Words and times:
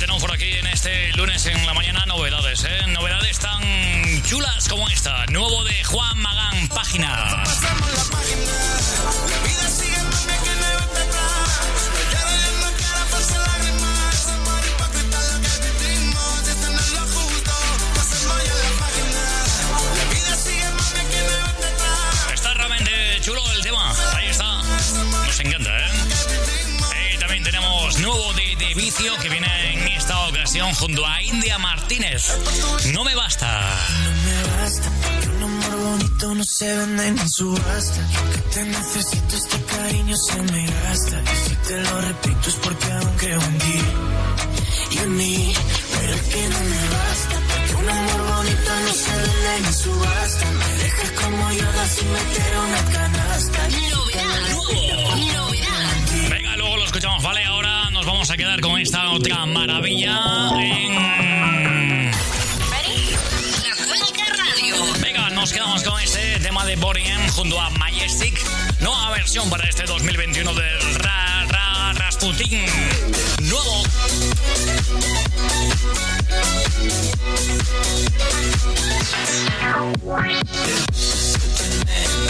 tenemos 0.00 0.22
por 0.22 0.32
aquí 0.32 0.50
en 0.54 0.66
este 0.66 1.12
lunes 1.12 1.44
en 1.44 1.66
la 1.66 1.74
mañana 1.74 2.06
novedades, 2.06 2.64
¿eh? 2.64 2.86
Novedades 2.86 3.38
tan 3.38 3.62
chulas 4.22 4.66
como 4.66 4.88
esta. 4.88 5.26
Nuevo 5.26 5.62
de 5.64 5.84
Juan 5.84 6.18
Magán, 6.18 6.68
página. 6.68 7.44
Está 22.32 22.54
realmente 22.54 23.20
chulo 23.20 23.42
el 23.52 23.62
tema. 23.62 23.94
Ahí 24.14 24.28
está. 24.28 24.62
Nos 25.26 25.40
encanta, 25.40 25.78
¿eh? 25.78 25.90
Y 27.14 27.18
también 27.18 27.44
tenemos 27.44 27.98
nuevo 27.98 28.32
de, 28.32 28.56
de 28.56 28.74
vicio 28.74 29.14
que 29.18 29.28
viene 29.28 29.59
ocasión 30.50 30.74
junto 30.74 31.06
a 31.06 31.22
India 31.22 31.58
Martínez. 31.58 32.24
No 32.92 33.04
me 33.04 33.14
basta. 33.14 33.46
No 34.02 34.10
me 34.10 34.62
basta, 34.62 34.90
un 35.36 35.42
amor 35.44 35.76
bonito 35.76 36.34
no 36.34 36.42
se 36.42 36.76
vende 36.76 37.06
en 37.06 37.28
subasta. 37.28 38.08
Que 38.32 38.40
te 38.54 38.64
necesito, 38.64 39.36
este 39.36 39.62
cariño 39.62 40.16
se 40.16 40.42
me 40.42 40.66
gasta. 40.66 41.22
Y 41.22 41.48
si 41.48 41.54
te 41.54 41.80
lo 41.82 42.00
repito 42.00 42.48
es 42.48 42.54
porque 42.56 42.92
aún 42.92 43.16
creo 43.16 43.40
en 43.40 43.58
ti 43.58 43.80
y 44.90 44.98
en 44.98 45.16
mí. 45.16 45.52
Pero 45.92 46.14
es 46.14 46.22
que 46.22 46.48
no 46.48 46.60
me 46.72 46.88
basta, 46.98 47.36
porque 47.48 47.74
un 47.76 47.88
amor 47.88 48.36
bonito 48.36 48.70
no 48.86 48.92
se 48.92 49.16
vende 49.16 49.68
en 49.68 49.74
subasta. 49.74 50.50
Me 50.50 50.82
dejas 50.82 51.10
como 51.12 51.52
yo 51.52 51.66
sin 51.94 52.12
meter 52.12 52.58
una 52.58 52.84
canasta. 52.90 53.68
Venga, 54.70 56.19
luego 56.60 56.76
lo 56.76 56.84
escuchamos, 56.84 57.22
¿vale? 57.22 57.42
Ahora 57.44 57.88
nos 57.90 58.04
vamos 58.04 58.30
a 58.30 58.36
quedar 58.36 58.60
con 58.60 58.78
esta 58.78 59.10
otra 59.10 59.46
maravilla 59.46 60.20
en... 60.60 62.10
Venga, 65.00 65.30
nos 65.30 65.52
quedamos 65.52 65.82
con 65.82 65.98
este 66.00 66.38
tema 66.40 66.66
de 66.66 66.76
Boring 66.76 67.28
junto 67.30 67.58
a 67.58 67.70
Majestic. 67.70 68.38
Nueva 68.80 69.10
versión 69.10 69.48
para 69.48 69.66
este 69.68 69.84
2021 69.84 70.54
del 70.54 70.94
Ra 70.96 71.46
Ra 71.48 71.92
Rasputin. 71.94 72.66
Nuevo. 73.40 73.82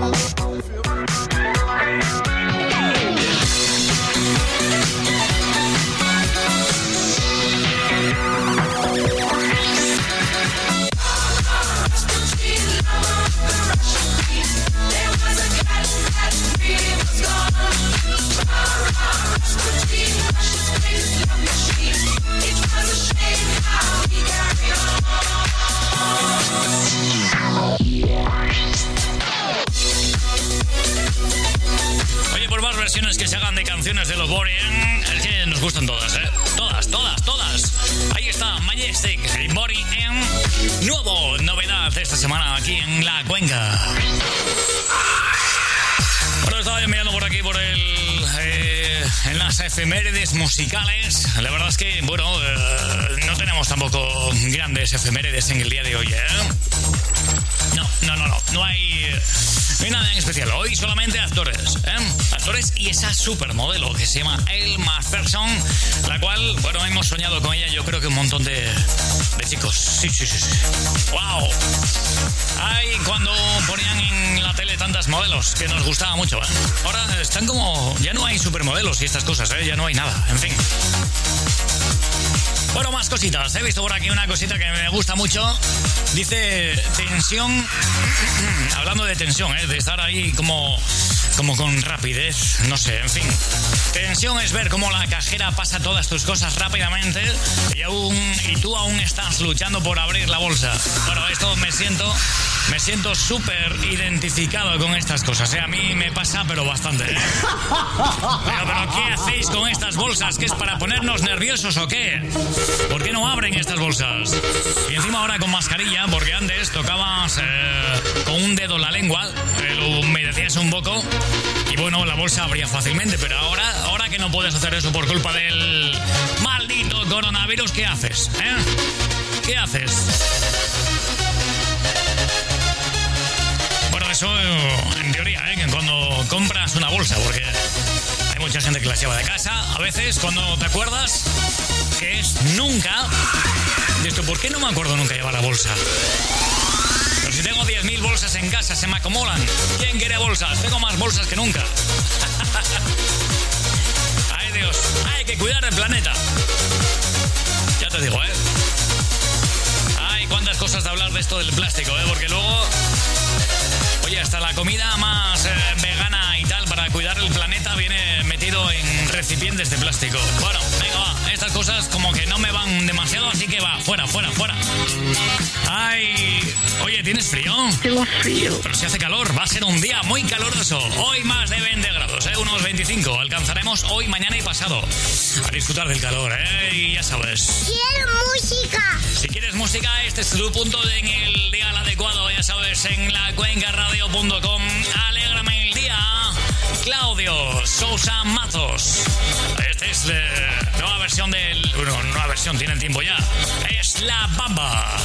por 0.00 0.33
se 64.06 64.18
llama 64.18 64.38
Elma 64.50 65.00
Ferson, 65.02 65.48
la 66.08 66.20
cual, 66.20 66.56
bueno, 66.62 66.84
hemos 66.84 67.06
soñado 67.06 67.40
con 67.40 67.54
ella 67.54 67.68
yo 67.68 67.84
creo 67.84 68.00
que 68.00 68.06
un 68.06 68.14
montón 68.14 68.44
de, 68.44 68.52
de 68.52 69.44
chicos. 69.48 69.76
Sí, 69.76 70.08
sí, 70.10 70.26
sí, 70.26 70.38
sí. 70.38 70.50
¡Wow! 71.10 71.48
Ay, 72.60 72.88
cuando 73.04 73.32
ponían 73.66 73.98
en 73.98 74.42
la 74.42 74.54
tele 74.54 74.76
tantas 74.76 75.08
modelos 75.08 75.54
que 75.54 75.68
nos 75.68 75.82
gustaba 75.84 76.16
mucho. 76.16 76.40
Ahora 76.84 77.20
están 77.20 77.46
como... 77.46 77.96
Ya 78.00 78.12
no 78.12 78.26
hay 78.26 78.38
supermodelos 78.38 79.00
y 79.02 79.06
estas 79.06 79.24
cosas, 79.24 79.50
¿eh? 79.52 79.66
Ya 79.66 79.76
no 79.76 79.86
hay 79.86 79.94
nada. 79.94 80.26
En 80.28 80.38
fin. 80.38 80.52
Bueno, 82.74 82.90
más 82.90 83.08
cositas. 83.08 83.54
He 83.54 83.62
visto 83.62 83.82
por 83.82 83.92
aquí 83.92 84.10
una 84.10 84.26
cosita 84.26 84.58
que 84.58 84.70
me 84.70 84.88
gusta 84.90 85.14
mucho. 85.14 85.42
Dice 86.14 86.74
tensión. 86.96 87.66
Hablando 88.76 89.04
de 89.04 89.16
tensión, 89.16 89.56
¿eh? 89.56 89.66
de 89.66 89.78
estar 89.78 90.00
ahí 90.00 90.32
como, 90.32 90.78
como 91.36 91.56
con 91.56 91.80
rapidez. 91.82 92.60
No 92.68 92.76
sé, 92.76 92.98
en 92.98 93.08
fin. 93.08 93.26
Tensión 93.92 94.40
es 94.40 94.52
ver 94.52 94.68
cómo 94.68 94.90
la 94.90 95.06
cajera 95.06 95.50
pasa 95.52 95.80
todas 95.80 96.08
tus 96.08 96.24
cosas 96.24 96.56
rápidamente 96.56 97.22
y, 97.74 97.82
aún, 97.82 98.16
y 98.48 98.56
tú 98.56 98.76
aún 98.76 99.00
estás 99.00 99.40
luchando 99.40 99.82
por 99.82 99.98
abrir 99.98 100.28
la 100.28 100.38
bolsa. 100.38 100.72
Bueno, 101.06 101.26
esto 101.28 101.56
me 101.56 101.72
siento 101.72 102.14
Me 102.70 102.80
siento 102.80 103.14
súper 103.14 103.76
identificado 103.90 104.78
con 104.78 104.94
estas 104.94 105.22
cosas. 105.22 105.52
¿eh? 105.54 105.60
A 105.60 105.66
mí 105.66 105.94
me 105.94 106.10
pasa, 106.12 106.44
pero 106.46 106.64
bastante. 106.64 107.04
¿eh? 107.04 107.16
Pero, 108.44 108.64
pero, 108.66 108.90
¿qué 108.94 109.12
hacéis 109.12 109.46
con 109.48 109.68
estas 109.68 109.96
bolsas? 109.96 110.38
¿Qué 110.38 110.46
es 110.46 110.52
para 110.52 110.78
ponernos 110.78 111.22
nerviosos 111.22 111.76
o 111.76 111.86
qué? 111.86 112.20
¿Por 112.90 113.02
qué 113.02 113.12
no 113.12 113.28
abren 113.28 113.54
estas 113.54 113.78
bolsas? 113.78 114.34
Y 114.90 114.94
encima 114.94 115.20
ahora 115.20 115.38
con 115.38 115.50
mascarilla, 115.50 116.06
porque 116.10 116.32
antes 116.32 116.70
tocabas 116.70 117.38
eh, 117.38 118.22
con 118.24 118.42
un 118.42 118.54
dedo 118.54 118.78
la 118.78 118.90
lengua, 118.90 119.28
eh, 119.62 119.74
lo 119.74 120.00
humedecías 120.00 120.56
un 120.56 120.70
poco 120.70 121.02
y 121.74 121.76
bueno, 121.76 122.04
la 122.04 122.14
bolsa 122.14 122.44
abría 122.44 122.68
fácilmente, 122.68 123.18
pero 123.18 123.36
ahora, 123.36 123.68
ahora 123.84 124.08
que 124.08 124.18
no 124.18 124.30
puedes 124.30 124.54
hacer 124.54 124.74
eso 124.74 124.92
por 124.92 125.06
culpa 125.08 125.32
del 125.32 125.92
maldito 126.42 127.04
coronavirus, 127.08 127.72
¿qué 127.72 127.84
haces? 127.84 128.30
¿Eh? 128.40 128.56
¿Qué 129.44 129.56
haces? 129.56 130.73
Eso 134.14 134.30
en 135.00 135.10
teoría, 135.10 135.42
¿eh? 135.50 135.66
cuando 135.72 136.24
compras 136.28 136.76
una 136.76 136.88
bolsa, 136.88 137.16
porque 137.24 137.42
hay 137.42 138.38
mucha 138.38 138.60
gente 138.60 138.80
que 138.80 138.86
la 138.86 138.94
lleva 138.94 139.16
de 139.16 139.24
casa, 139.24 139.74
a 139.74 139.78
veces 139.78 140.20
cuando 140.20 140.56
te 140.56 140.66
acuerdas 140.66 141.24
que 141.98 142.20
es 142.20 142.40
nunca, 142.54 143.08
esto, 144.04 144.22
¿por 144.22 144.38
qué 144.38 144.50
no 144.50 144.60
me 144.60 144.68
acuerdo 144.68 144.96
nunca 144.96 145.14
llevar 145.14 145.34
la 145.34 145.40
bolsa? 145.40 145.74
Pero 147.22 147.32
si 147.32 147.42
tengo 147.42 147.64
10.000 147.64 148.02
bolsas 148.02 148.36
en 148.36 148.48
casa, 148.50 148.76
se 148.76 148.86
me 148.86 148.98
acumulan. 148.98 149.44
¿Quién 149.80 149.98
quiere 149.98 150.16
bolsas? 150.16 150.62
Tengo 150.62 150.78
más 150.78 150.96
bolsas 150.96 151.26
que 151.26 151.34
nunca. 151.34 151.64
Ay 154.38 154.52
Dios, 154.52 154.76
hay 155.12 155.24
que 155.24 155.36
cuidar 155.36 155.64
el 155.64 155.74
planeta. 155.74 156.12
Ya 157.80 157.88
te 157.88 158.00
digo, 158.00 158.22
¿eh? 158.22 158.32
Ay, 160.08 160.28
cuántas 160.28 160.56
cosas 160.56 160.84
de 160.84 160.90
hablar 160.90 161.10
de 161.10 161.18
esto 161.18 161.36
del 161.38 161.52
plástico, 161.52 161.98
¿eh? 161.98 162.04
Porque 162.06 162.28
luego... 162.28 162.64
Oye, 164.04 164.20
hasta 164.20 164.38
la 164.38 164.52
comida 164.54 164.96
más 164.98 165.46
eh, 165.46 165.50
vegana 165.80 166.38
y 166.38 166.44
tal 166.44 166.64
para 166.66 166.88
cuidar 166.90 167.18
el 167.18 167.30
planeta 167.30 167.74
viene 167.74 168.22
metido 168.24 168.70
en 168.70 169.08
recipientes 169.08 169.70
de 169.70 169.78
plástico. 169.78 170.18
Bueno, 170.40 170.60
venga, 170.78 170.98
va. 170.98 171.23
Estas 171.34 171.50
cosas 171.50 171.88
como 171.88 172.12
que 172.12 172.26
no 172.26 172.38
me 172.38 172.52
van 172.52 172.86
demasiado, 172.86 173.28
así 173.28 173.48
que 173.48 173.58
va, 173.58 173.80
fuera, 173.80 174.06
fuera, 174.06 174.30
fuera. 174.30 174.54
Ay, 175.68 176.38
oye, 176.84 177.02
¿tienes 177.02 177.26
frío? 177.26 177.52
Tengo 177.82 178.06
frío. 178.22 178.60
Pero 178.62 178.72
si 178.72 178.86
hace 178.86 178.98
calor, 178.98 179.36
va 179.36 179.42
a 179.42 179.46
ser 179.48 179.64
un 179.64 179.80
día 179.80 180.00
muy 180.04 180.22
caluroso. 180.22 180.78
Hoy 180.78 181.24
más 181.24 181.50
de 181.50 181.60
20 181.60 181.92
grados, 181.92 182.24
¿eh? 182.26 182.36
unos 182.40 182.62
25. 182.62 183.18
Alcanzaremos 183.18 183.82
hoy, 183.90 184.06
mañana 184.06 184.36
y 184.38 184.42
pasado. 184.42 184.80
A 185.44 185.50
disfrutar 185.50 185.88
del 185.88 186.00
calor, 186.00 186.32
¿eh? 186.38 186.70
Y 186.72 186.92
ya 186.94 187.02
sabes. 187.02 187.66
Quiero 187.66 188.12
música. 188.32 189.00
Si 189.20 189.26
quieres 189.26 189.54
música, 189.54 190.04
este 190.04 190.20
es 190.20 190.30
tu 190.30 190.52
punto 190.52 190.80
de 190.86 190.98
en 190.98 191.08
el 191.08 191.50
día 191.50 191.68
adecuado, 191.70 192.30
ya 192.30 192.44
sabes, 192.44 192.84
en 192.84 193.12
la 193.12 193.34
Claudio 196.84 197.64
Sousa 197.64 198.24
Matos. 198.24 199.04
Esta 199.70 199.86
es 199.86 200.04
la 200.04 200.70
nueva 200.78 200.98
versión 200.98 201.30
del. 201.30 201.72
Bueno, 201.74 202.02
nueva 202.02 202.26
versión, 202.26 202.58
tiene 202.58 202.74
el 202.74 202.78
tiempo 202.78 203.00
ya. 203.00 203.16
Es 203.80 204.02
la 204.02 204.28
bamba. 204.36 204.98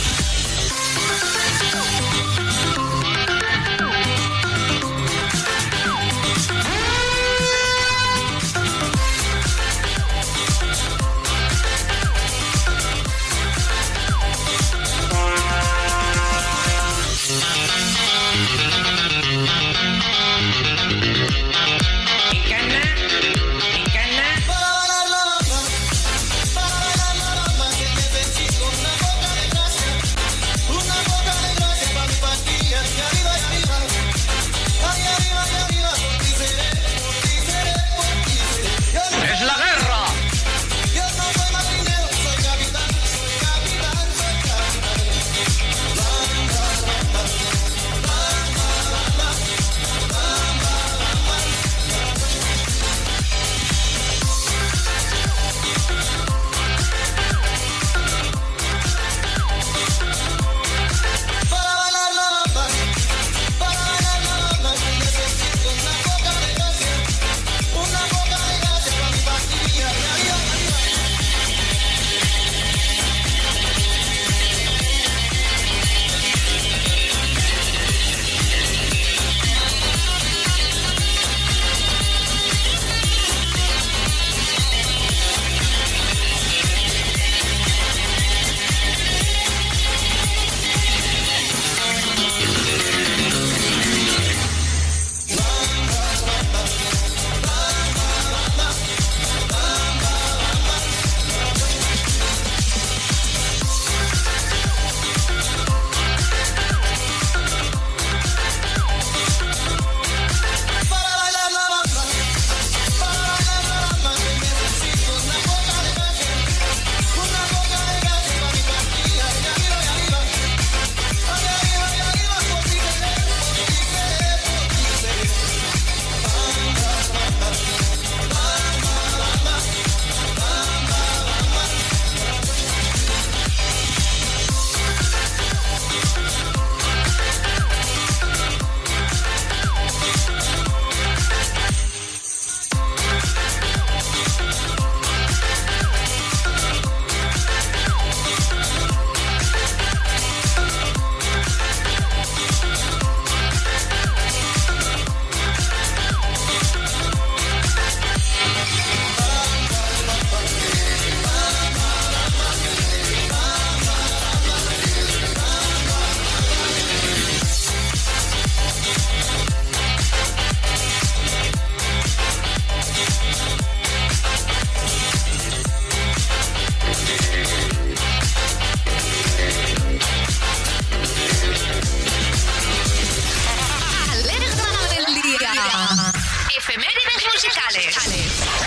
Efemérides 186.58 187.26
musicales. 187.34 187.96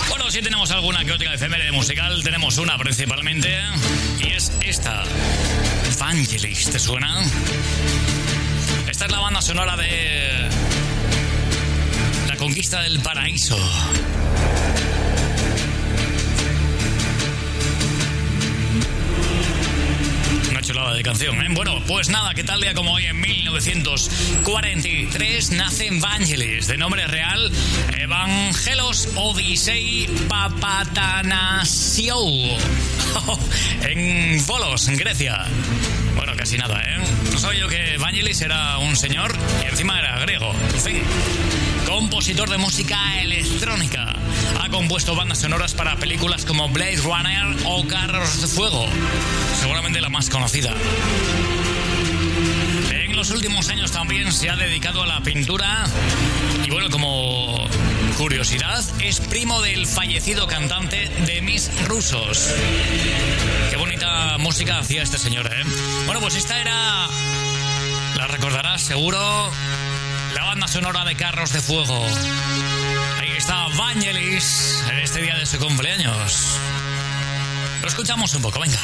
Bueno, 0.08 0.30
si 0.30 0.40
tenemos 0.40 0.70
alguna 0.70 1.04
que 1.04 1.12
otra 1.12 1.34
efeméride 1.34 1.72
musical, 1.72 2.22
tenemos 2.22 2.58
una 2.58 2.78
principalmente. 2.78 3.58
Y 4.20 4.32
es 4.32 4.52
esta. 4.60 5.04
Vangelis, 5.98 6.68
¿te 6.68 6.80
suena? 6.80 7.22
Esta 8.88 9.04
es 9.06 9.12
la 9.12 9.20
banda 9.20 9.40
sonora 9.40 9.76
de. 9.76 10.48
La 12.28 12.36
conquista 12.36 12.82
del 12.82 13.00
paraíso. 13.00 13.56
de 20.90 21.02
canción. 21.02 21.40
¿eh? 21.40 21.46
Bueno, 21.50 21.80
pues 21.86 22.08
nada, 22.08 22.34
¿qué 22.34 22.42
tal 22.42 22.60
día 22.60 22.74
como 22.74 22.92
hoy 22.92 23.04
en 23.04 23.20
1943 23.20 25.52
nace 25.52 25.90
Vangelis, 25.92 26.66
de 26.66 26.76
nombre 26.76 27.06
real 27.06 27.52
Evangelos 27.98 29.10
Odisei 29.14 30.08
Papatanasiou, 30.28 32.26
en 33.82 34.44
Volos, 34.46 34.88
en 34.88 34.96
Grecia. 34.96 35.44
Bueno, 36.16 36.32
casi 36.36 36.58
nada, 36.58 36.82
¿eh? 36.82 36.98
No 37.32 37.38
sabía 37.38 37.60
yo 37.60 37.68
que 37.68 37.96
Vangelis 37.98 38.40
era 38.42 38.78
un 38.78 38.96
señor 38.96 39.32
y 39.64 39.68
encima 39.68 40.00
era 40.00 40.18
griego 40.18 40.52
compositor 41.92 42.48
de 42.48 42.56
música 42.56 43.20
electrónica. 43.20 44.14
Ha 44.58 44.70
compuesto 44.70 45.14
bandas 45.14 45.40
sonoras 45.40 45.74
para 45.74 45.96
películas 45.96 46.46
como 46.46 46.66
Blade 46.70 46.96
Runner 46.96 47.54
o 47.66 47.86
Carros 47.86 48.40
de 48.40 48.48
Fuego, 48.48 48.86
seguramente 49.60 50.00
la 50.00 50.08
más 50.08 50.30
conocida. 50.30 50.72
En 52.92 53.14
los 53.14 53.30
últimos 53.30 53.68
años 53.68 53.92
también 53.92 54.32
se 54.32 54.48
ha 54.48 54.56
dedicado 54.56 55.02
a 55.02 55.06
la 55.06 55.20
pintura 55.20 55.84
y 56.64 56.70
bueno, 56.70 56.88
como 56.88 57.62
curiosidad, 58.16 58.82
es 59.02 59.20
primo 59.20 59.60
del 59.60 59.86
fallecido 59.86 60.46
cantante 60.46 61.10
de 61.26 61.42
Mis 61.42 61.70
Rusos. 61.86 62.54
Qué 63.68 63.76
bonita 63.76 64.38
música 64.38 64.78
hacía 64.78 65.02
este 65.02 65.18
señor, 65.18 65.46
¿eh? 65.46 65.62
Bueno, 66.06 66.22
pues 66.22 66.36
esta 66.36 66.58
era... 66.58 67.06
La 68.16 68.26
recordarás 68.28 68.80
seguro 68.80 69.50
la 70.34 70.44
banda 70.44 70.68
sonora 70.68 71.04
de 71.04 71.14
Carros 71.16 71.52
de 71.52 71.60
Fuego. 71.60 72.06
Ahí 73.18 73.30
está 73.36 73.68
Vangelis 73.76 74.84
en 74.90 74.98
este 74.98 75.22
día 75.22 75.36
de 75.36 75.46
su 75.46 75.58
cumpleaños. 75.58 76.58
Lo 77.82 77.88
escuchamos 77.88 78.32
un 78.34 78.42
poco, 78.42 78.60
venga. 78.60 78.78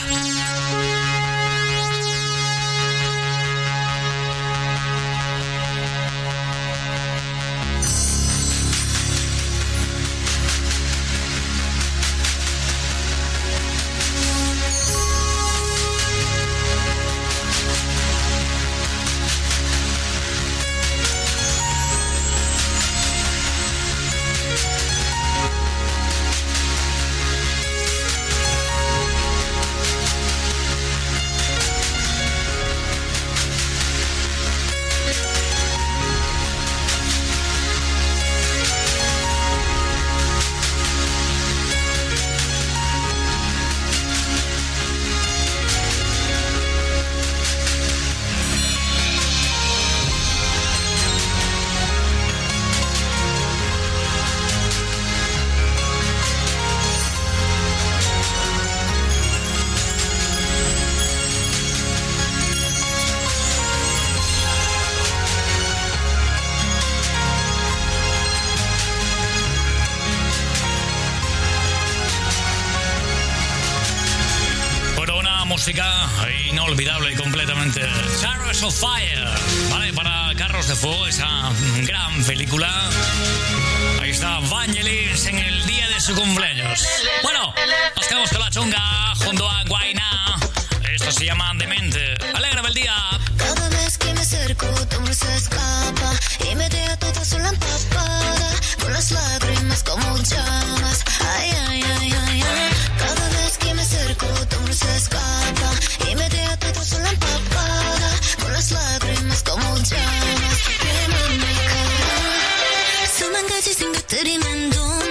te 114.07 114.23
rimando 114.25 115.08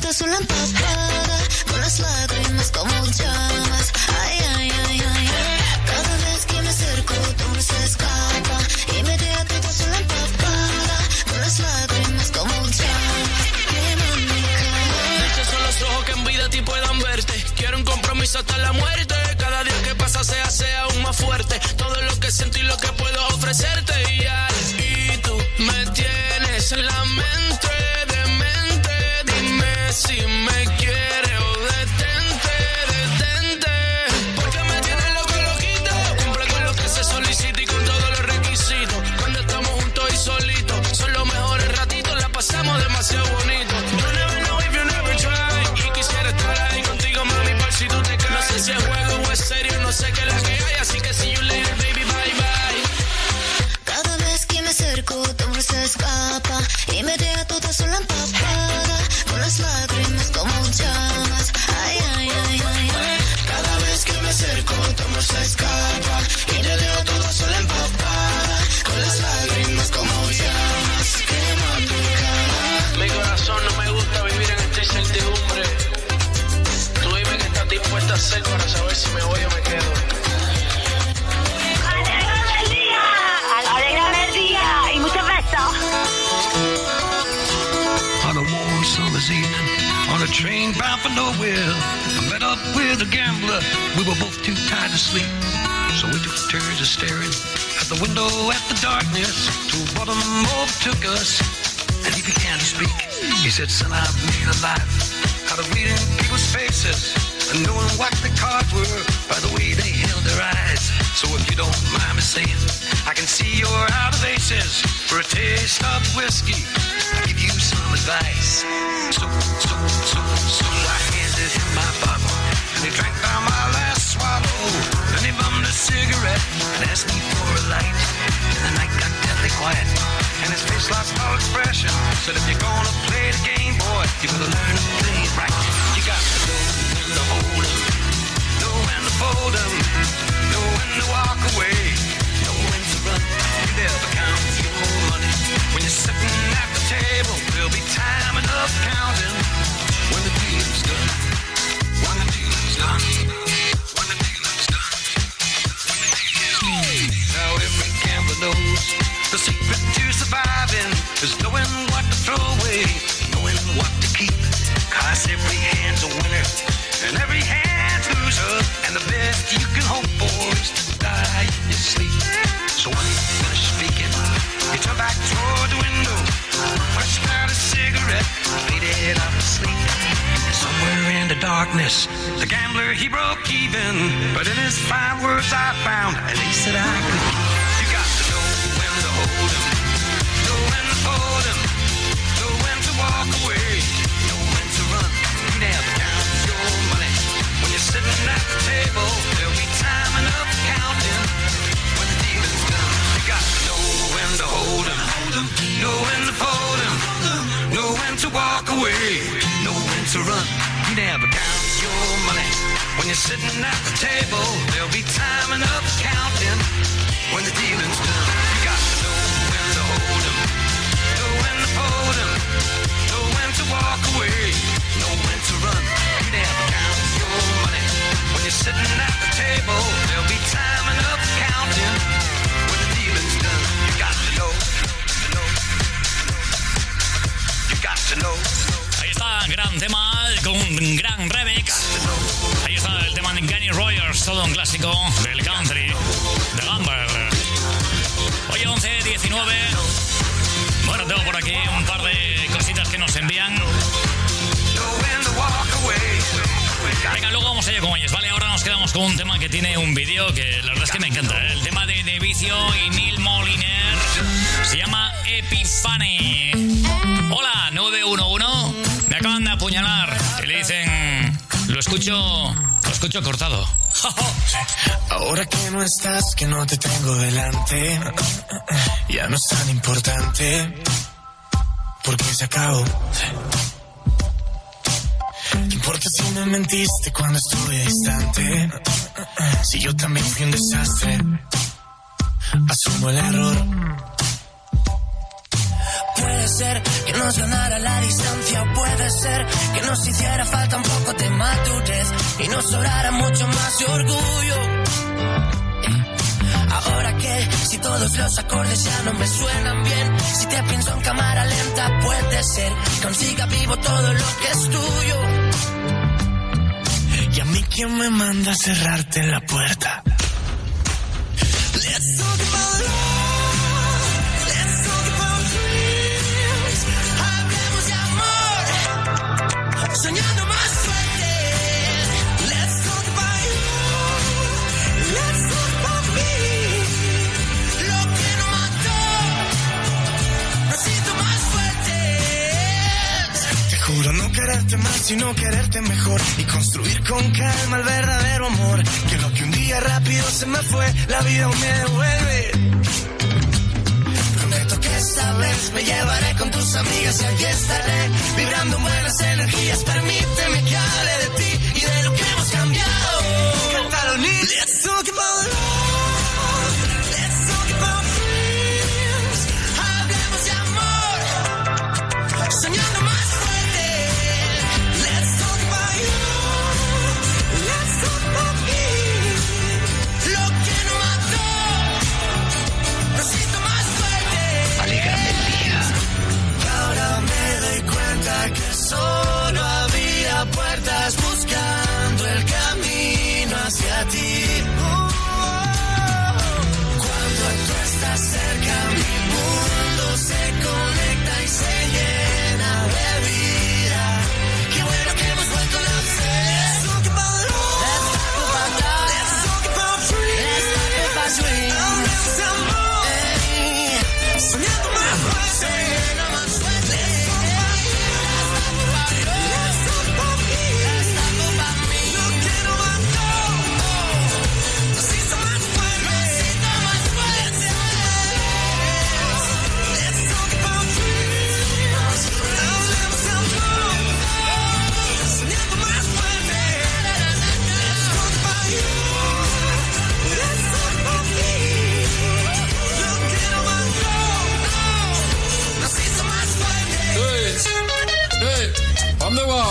todas 0.00 0.16
son 0.16 0.30
lámparas 0.30 0.55
nowhere. 91.16 91.56
I 91.56 92.20
met 92.28 92.44
up 92.44 92.60
with 92.76 93.00
a 93.00 93.08
gambler. 93.08 93.58
We 93.96 94.04
were 94.04 94.14
both 94.20 94.36
too 94.44 94.54
tired 94.68 94.92
to 94.92 95.00
sleep. 95.00 95.26
So 95.96 96.04
we 96.12 96.20
took 96.20 96.36
turns 96.52 96.78
of 96.78 96.86
staring 96.86 97.32
at 97.80 97.88
the 97.88 97.96
window 98.04 98.28
at 98.52 98.60
the 98.68 98.76
darkness 98.84 99.48
till 99.72 99.82
boredom 99.96 100.20
overtook 100.60 101.00
us. 101.16 101.40
And 102.04 102.12
he 102.12 102.20
began 102.20 102.60
to 102.60 102.68
speak. 102.68 102.92
He 103.40 103.48
said, 103.48 103.72
Son, 103.72 103.90
I've 103.90 104.12
made 104.28 104.44
a 104.44 104.58
life 104.60 105.16
out 105.48 105.58
of 105.58 105.66
reading 105.72 105.96
people's 106.20 106.44
faces 106.52 107.16
and 107.48 107.64
knowing 107.64 107.90
what 107.96 108.12
the 108.20 108.30
cards 108.36 108.68
were 108.76 109.00
by 109.32 109.40
the 109.40 109.50
way 109.56 109.72
they 109.72 109.92
held 110.04 110.20
their 110.20 110.42
eyes. 110.44 110.92
So 111.16 111.32
if 111.32 111.48
you 111.48 111.56
don't 111.56 111.80
mind 111.96 112.20
me 112.20 112.22
saying, 112.22 112.60
I 113.06 113.14
can 113.14 113.26
see 113.30 113.62
you're 113.62 113.88
out 114.02 114.18
of 114.18 114.24
aces 114.26 114.82
for 115.06 115.22
a 115.22 115.22
taste 115.22 115.78
of 115.94 116.02
whiskey. 116.18 116.66
I 117.14 117.22
give 117.30 117.38
you 117.38 117.54
some 117.54 117.94
advice. 117.94 118.66
So, 119.14 119.22
so, 119.62 119.74
so, 120.02 120.18
so 120.18 120.66
I 120.66 120.98
handed 121.14 121.50
him 121.54 121.68
my 121.78 121.86
bottle 122.02 122.34
and 122.74 122.82
he 122.82 122.90
drank 122.90 123.14
down 123.22 123.46
my 123.46 123.64
last 123.78 124.10
swallow. 124.10 124.58
Then 125.14 125.22
he 125.22 125.32
bummed 125.38 125.62
a 125.62 125.70
cigarette 125.70 126.42
and 126.74 126.90
asked 126.90 127.06
me 127.06 127.22
for 127.30 127.46
a 127.46 127.62
light. 127.70 127.94
And 128.58 128.62
the 128.66 128.72
night 128.74 128.90
got 128.98 129.14
deadly 129.22 129.54
quiet 129.54 129.86
and 130.42 130.50
his 130.50 130.66
face 130.66 130.90
lost 130.90 131.14
all 131.22 131.38
expression. 131.38 131.94
Said 132.26 132.34
if 132.34 132.42
you're 132.50 132.58
gonna 132.58 132.94
play 133.06 133.30
the 133.30 133.42
game, 133.46 133.78
boy, 133.86 134.02
you 134.18 134.34
better 134.34 134.50
learn 134.50 134.74
to 134.74 134.84
play 134.98 135.18
it 135.22 135.32
right. 135.38 135.54
You 135.94 136.02
got 136.02 136.18
to 136.18 136.38
know 136.42 136.62
when 136.90 137.06
to 137.06 137.22
hold 137.30 137.62
'em, 137.70 137.78
know 138.58 138.74
when 138.82 139.00
to 139.06 139.14
fold 139.14 139.54
'em, 139.54 139.72
know 140.50 140.64
when 140.74 140.90
to 140.98 141.04
walk 141.14 141.38
away, 141.54 142.25
run. 143.06 143.20
Never 143.78 144.08
count 144.18 144.42
your 144.62 144.74
money 145.10 145.32
when 145.72 145.80
you're 145.86 145.98
sitting 146.04 146.38
at 146.58 146.68
the 146.74 146.82
table. 146.90 147.36
There'll 147.54 147.70
be 147.70 147.84
time 147.94 148.36
enough 148.42 148.72
counting 148.82 149.36
when 150.12 150.22
the 150.26 150.34
deal's 150.42 150.80
done. 150.82 151.10
When 152.02 152.16
the 152.22 152.28
deal's 152.34 152.74
done. 152.76 153.02
When 153.96 154.06
the 154.10 154.18
deal's 154.18 154.66
done. 154.66 154.92
When 155.86 155.98
the 156.02 156.10
deal's 156.18 156.60
done. 156.60 156.86
Now 157.36 157.50
every 157.60 157.90
gambler 158.02 158.38
knows 158.42 158.82
the 159.30 159.38
secret 159.38 159.80
to 159.96 160.04
surviving 160.12 160.90
is 161.22 161.34
knowing 161.42 161.70
what 161.92 162.04
to 162.10 162.16
throw 162.24 162.42
away, 162.58 162.86
knowing 163.34 163.58
what 163.78 163.92
to 164.02 164.08
keep. 164.16 164.34
Cause 164.90 165.28
every 165.28 165.58
hand's 165.74 166.02
a 166.02 166.10
winner 166.22 166.46
and 167.06 167.16
every 167.22 167.35
darkness, 181.66 182.06
the 182.38 182.46
gambler 182.46 182.92
he 182.92 183.08
broke 183.08 183.50
even. 183.50 183.94
But 184.34 184.46
in 184.46 184.56
his 184.56 184.78
five 184.78 185.22
words 185.22 185.50
I 185.52 185.74
found, 185.82 186.16
at 186.16 186.36
least 186.38 186.66
that 186.66 186.76
I 186.78 186.94
could 187.02 187.22
keep. 187.26 187.46
You 187.80 187.86
got 187.90 188.06
to 188.06 188.24
know 188.30 188.46
when 188.78 188.92
to 189.02 189.10
hold 189.18 189.50
'em, 189.56 189.64
know 190.46 190.58
when 190.70 190.84
to 190.90 190.96
fold 191.06 191.44
'em, 191.50 191.60
know 192.38 192.52
when 192.64 192.78
to 192.86 192.92
walk 193.02 193.28
away, 193.42 193.68
know 194.28 194.40
when 194.54 194.66
to 194.76 194.82
run. 194.94 195.10
You 195.42 195.58
never 195.66 195.90
count 195.98 196.28
your 196.46 196.66
money 196.92 197.14
when 197.58 197.68
you're 197.74 197.88
sitting 197.92 198.20
at 198.30 198.44
the 198.46 198.58
table. 198.70 199.10
There'll 199.34 199.58
be 199.58 199.68
time 199.82 200.14
enough 200.22 200.50
counting 200.70 201.24
when 201.98 202.06
the 202.12 202.18
dealing's 202.26 202.64
done. 202.70 202.94
You 203.16 203.22
got 203.26 203.42
to 203.42 203.58
know 203.66 203.82
when 204.14 204.30
to 204.40 204.46
hold 204.54 204.86
'em, 204.86 205.00
know 205.82 205.96
when 206.06 206.20
to 206.30 206.34
fold 206.42 206.78
'em, 206.86 206.96
know 207.74 207.88
when 207.98 208.14
to 208.22 208.28
walk 208.30 208.66
away, 208.70 209.02
know 209.64 209.78
when 209.88 210.04
to 210.14 210.20
run. 210.30 210.65
Never 210.96 211.28
count 211.28 211.82
your 211.84 212.08
money 212.24 212.48
when 212.96 213.06
you're 213.06 213.20
sitting 213.20 213.60
at 213.60 213.80
the 213.84 213.94
table. 214.00 214.40
There'll 214.72 214.88
be 214.88 215.04
time 215.04 215.52
enough 215.52 215.84
counting 216.00 216.58
when 217.36 217.44
the 217.44 217.52
dealing's 217.52 218.00
done. 218.00 218.28
You 218.56 218.60
got 218.64 218.80
to 218.80 218.96
know 219.04 219.18
when 219.52 219.66
to 219.76 219.82
hold 219.92 220.24
'em, 220.24 220.36
know 221.20 221.30
when 221.36 221.56
to 221.60 221.68
fold 221.76 222.16
know 223.12 223.22
when 223.28 223.50
to 223.60 223.64
walk 223.76 224.00
away, 224.16 224.40
know 224.96 225.12
when 225.20 225.38
to 225.48 225.54
run. 225.68 225.82
You 226.24 226.32
never 226.32 226.64
count 226.64 226.98
your 227.20 227.36
money 227.60 227.84
when 228.32 228.40
you're 228.48 228.60
sitting 228.64 228.96
at 228.96 229.16
the 229.20 229.30
table. 229.36 229.82
There'll 230.08 230.32
be 230.32 230.40
time 230.48 230.86
enough 230.96 231.22
counting 231.44 231.96
when 232.72 232.78
the 232.80 232.90
dealing's 232.96 233.36
done. 233.44 233.64
You 233.84 233.94
got 234.00 234.16
to 234.16 234.30
know, 234.40 234.52
to 235.20 235.28
know, 235.36 235.46
you 237.68 237.76
got 237.84 238.00
to 238.08 238.16
know. 238.16 238.55
Gran 239.48 239.78
tema 239.78 240.24
con 240.42 240.54
un 240.54 240.96
gran 240.96 241.30
remix. 241.30 241.72
Ahí 242.64 242.74
está 242.74 242.98
el 243.06 243.14
tema 243.14 243.32
de 243.32 243.42
Kenny 243.42 243.68
Rogers, 243.70 244.24
todo 244.24 244.44
un 244.44 244.52
clásico 244.52 244.92
del 245.22 245.42
country, 245.42 245.86
de 245.86 246.64
Gamber. 246.64 247.06
Hoy 248.52 248.64
11, 248.64 248.88
19. 249.04 249.54
Bueno, 250.86 251.06
tengo 251.06 251.22
por 251.24 251.36
aquí 251.36 251.54
un 251.76 251.84
par 251.84 252.02
de 252.02 252.48
cositas 252.52 252.88
que 252.88 252.98
nos 252.98 253.14
envían. 253.16 253.54
Venga, 257.14 257.30
luego 257.30 257.44
vamos 257.44 257.68
allá 257.68 257.80
con 257.80 257.96
ellos, 257.96 258.12
¿vale? 258.12 258.28
Ahora 258.30 258.45
nos 258.56 258.64
quedamos 258.64 258.92
con 258.94 259.02
un 259.02 259.16
tema 259.18 259.38
que 259.38 259.50
tiene 259.50 259.76
un 259.76 259.92
vídeo 259.94 260.32
que 260.32 260.62
la 260.62 260.68
verdad 260.68 260.84
es 260.84 260.90
que 260.90 260.98
me 260.98 261.08
encanta. 261.08 261.36
¿eh? 261.36 261.52
El 261.52 261.60
tema 261.60 261.84
de, 261.84 262.02
de 262.04 262.18
Vicio 262.18 262.56
y 262.74 262.88
Neil 262.88 263.18
Moliner 263.18 263.98
se 264.62 264.78
llama 264.78 265.12
Epifani. 265.26 266.52
Hola, 267.30 267.70
911. 267.72 269.08
Me 269.10 269.16
acaban 269.16 269.44
de 269.44 269.50
apuñalar 269.50 270.16
y 270.42 270.46
le 270.46 270.56
dicen, 270.56 271.38
lo 271.68 271.78
escucho, 271.78 272.14
lo 272.14 272.90
escucho 272.90 273.22
cortado. 273.22 273.68
Ahora 275.10 275.44
que 275.44 275.70
no 275.70 275.82
estás, 275.82 276.34
que 276.34 276.46
no 276.46 276.64
te 276.64 276.78
tengo 276.78 277.14
delante, 277.14 278.00
ya 279.10 279.28
no 279.28 279.36
es 279.36 279.46
tan 279.50 279.68
importante, 279.68 280.82
porque 282.02 282.24
se 282.24 282.44
acabó. 282.46 282.82
¿Qué 285.86 285.92
importa 285.92 286.10
si 286.10 286.30
me 286.32 286.46
mentiste 286.46 287.12
cuando 287.12 287.38
estuve 287.38 287.78
distante? 287.78 288.70
Si 289.62 289.78
yo 289.78 289.94
también 289.94 290.26
fui 290.26 290.44
un 290.44 290.50
desastre, 290.50 291.18
asumo 292.68 293.10
el 293.10 293.18
error. 293.18 293.56
Puede 296.16 296.48
ser 296.48 296.82
que 296.82 297.12
nos 297.12 297.38
ganara 297.38 297.78
la 297.78 298.00
distancia, 298.00 298.64
puede 298.74 299.10
ser 299.10 299.46
que 299.46 299.82
nos 299.82 300.08
hiciera 300.08 300.44
falta 300.44 300.76
un 300.76 300.82
poco 300.82 301.12
de 301.12 301.30
madurez 301.30 302.08
y 302.40 302.48
nos 302.48 302.64
sobrara 302.68 303.12
mucho 303.12 303.46
más 303.46 303.78
de 303.78 303.84
orgullo. 303.84 304.56
Ahora 306.72 307.16
que 307.16 307.48
si 307.68 307.78
todos 307.78 308.18
los 308.18 308.38
acordes 308.40 308.82
ya 308.82 309.02
no 309.04 309.14
me 309.14 309.28
suenan 309.28 309.84
bien, 309.84 310.16
si 310.34 310.46
te 310.46 310.62
pienso 310.64 310.92
en 310.94 311.00
cámara 311.02 311.44
lenta, 311.44 312.00
puede 312.02 312.42
ser 312.42 312.72
que 312.72 313.02
consiga 313.02 313.46
vivo 313.46 313.76
todo 313.76 314.12
lo 314.12 314.24
que 314.40 314.50
es 314.50 314.62
tuyo. 314.64 315.45
Y 317.36 317.40
a 317.40 317.44
mí 317.44 317.62
quién 317.68 317.98
me 317.98 318.08
manda 318.08 318.52
a 318.52 318.54
cerrarte 318.54 319.22
la 319.26 319.40
puerta. 319.42 320.02
Let's 321.74 322.16
talk 322.16 322.40
about 322.40 322.80
love. 322.80 323.26
Hablemos 327.20 327.86
de 327.86 327.92
amor. 327.92 328.64
Soñando 329.96 330.45
juro 343.96 344.12
no 344.12 344.30
quererte 344.32 344.76
más, 344.76 344.96
sino 344.96 345.34
quererte 345.34 345.80
mejor. 345.80 346.20
Y 346.38 346.44
construir 346.44 347.02
con 347.04 347.30
calma 347.32 347.76
el 347.78 347.82
verdadero 347.82 348.46
amor. 348.46 348.82
Que 349.08 349.18
lo 349.18 349.32
que 349.32 349.44
un 349.44 349.50
día 349.52 349.80
rápido 349.80 350.30
se 350.30 350.46
me 350.46 350.58
fue, 350.58 350.94
la 351.08 351.20
vida 351.22 351.48
me 351.48 351.72
devuelve. 351.84 352.50
Prometo 354.36 354.80
que 354.80 354.96
esta 354.96 355.32
vez 355.34 355.72
me 355.74 355.84
llevaré 355.84 356.34
con 356.36 356.50
tus 356.50 356.74
amigas 356.74 357.22
y 357.22 357.24
aquí 357.24 357.44
estaré. 357.44 358.10
Vibrando 358.36 358.76
en 358.76 358.82
buenas 358.82 359.20
energías, 359.20 359.84
permíteme 359.84 360.64
que 360.64 360.76
hable 360.76 361.12
de 361.22 361.28
ti 361.38 361.50
y 361.74 361.80
de 361.80 362.02
lo 362.04 362.12
que 362.12 362.22
hemos 362.22 362.48
cambiado. 362.50 363.22
Cántalo, 363.72 364.16
ni. 364.18 364.75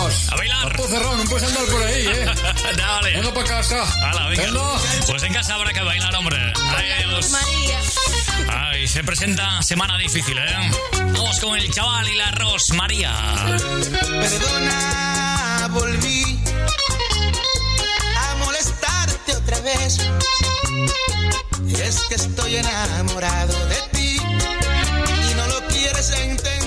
A 0.06 0.36
bailar. 0.36 0.78
No 0.78 1.24
puedes 1.26 1.48
andar 1.48 1.66
por 1.66 1.82
ahí, 1.82 2.06
¿eh? 2.06 2.26
Dale. 2.78 3.20
Uno 3.20 3.34
para 3.34 3.48
casa. 3.48 3.84
Hala, 4.04 4.30
venga. 4.30 4.80
Pues 5.08 5.24
en 5.24 5.34
casa 5.34 5.56
habrá 5.56 5.74
que 5.74 5.82
bailar, 5.82 6.16
hombre. 6.16 6.38
Adiós. 6.78 7.32
María. 7.32 7.80
Ay, 8.50 8.88
se 8.88 9.04
presenta 9.04 9.64
semana 9.64 9.98
difícil, 9.98 10.38
¿eh? 10.38 10.72
Vamos 10.94 11.40
con 11.40 11.58
el 11.58 11.72
chaval 11.72 12.08
y 12.08 12.16
la 12.16 12.32
Ros 12.32 12.70
María. 12.74 13.14
Perdona, 14.22 15.68
volví 15.72 16.40
a 18.16 18.36
molestarte 18.36 19.36
otra 19.38 19.60
vez. 19.62 19.98
Y 21.68 21.74
es 21.82 22.02
que 22.10 22.16
estoy 22.16 22.58
enamorado 22.58 23.66
de 23.68 23.82
ti 23.92 24.18
y 24.18 25.34
no 25.34 25.48
lo 25.48 25.68
quieres 25.68 26.12
entender. 26.12 26.65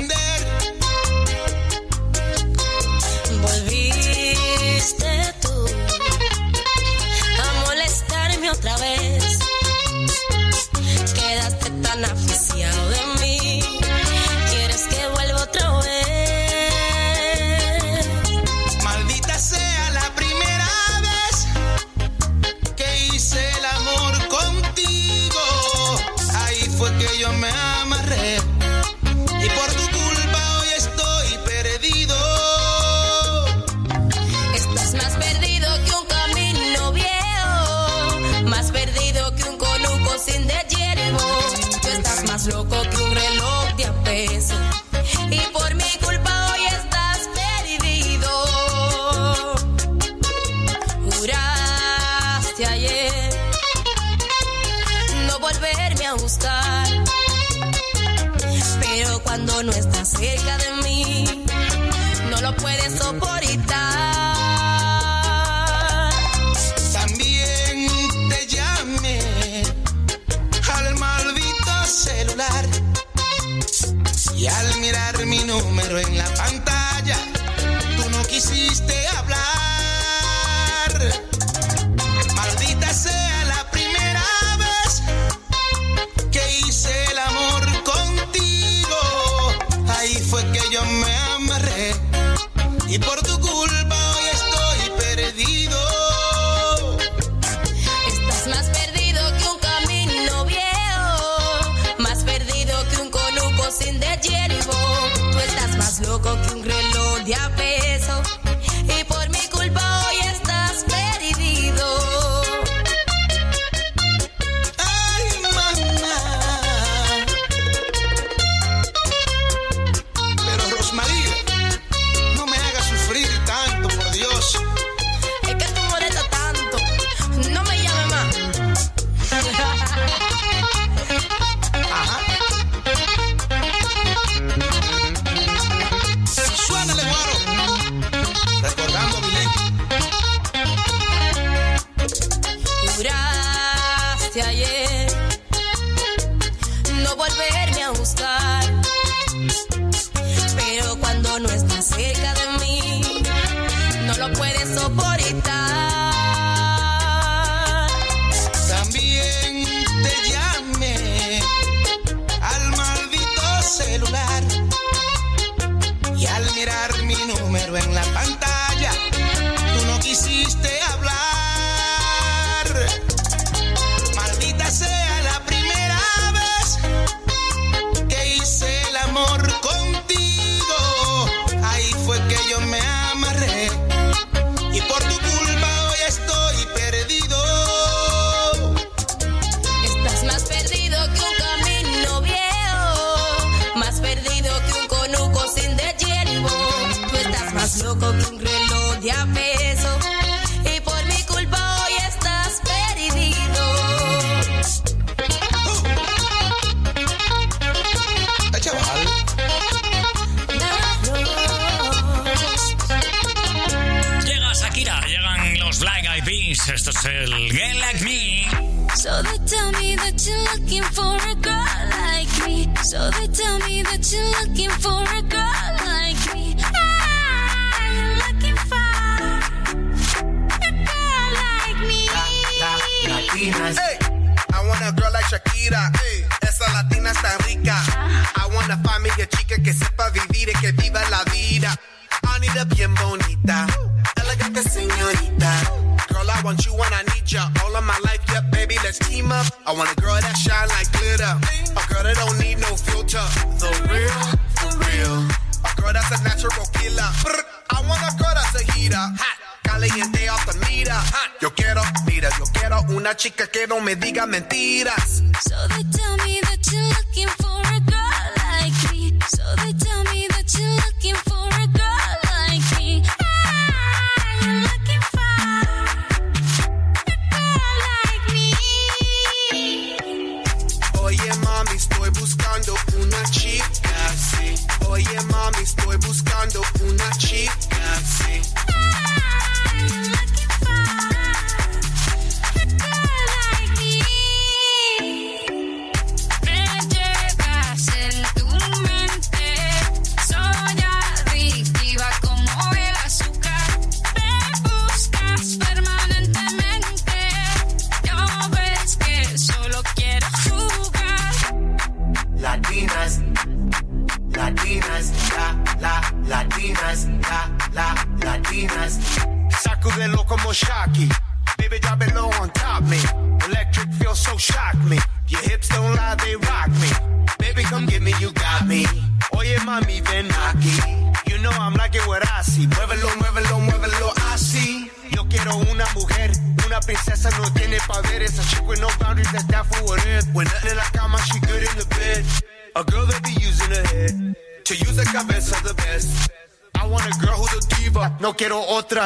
y 74.39 74.47
al 74.47 74.79
mirar 74.79 75.27
mi 75.27 75.43
número 75.43 75.99
en 75.99 76.17
la 76.17 76.25
pantalla 76.35 76.78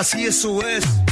así 0.03 0.25
eso 0.27 0.67
es. 0.67 1.12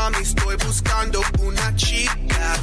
mami, 0.00 0.22
estoy 0.22 0.56
buscando 0.56 1.20
una 1.40 1.74
chica. 1.76 2.56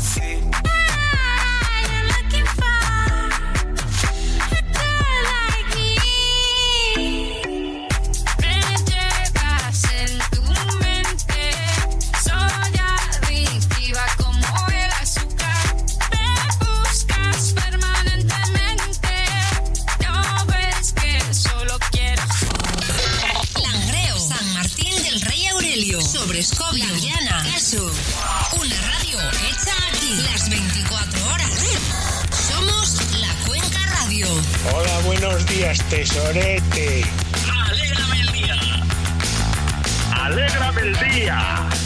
días, 35.58 35.80
tesorete. 35.90 37.04
Alégrame 37.66 38.20
el 38.20 38.32
día. 38.32 38.56
Alégrame 40.14 40.82
el 40.82 40.94
día. 41.12 41.77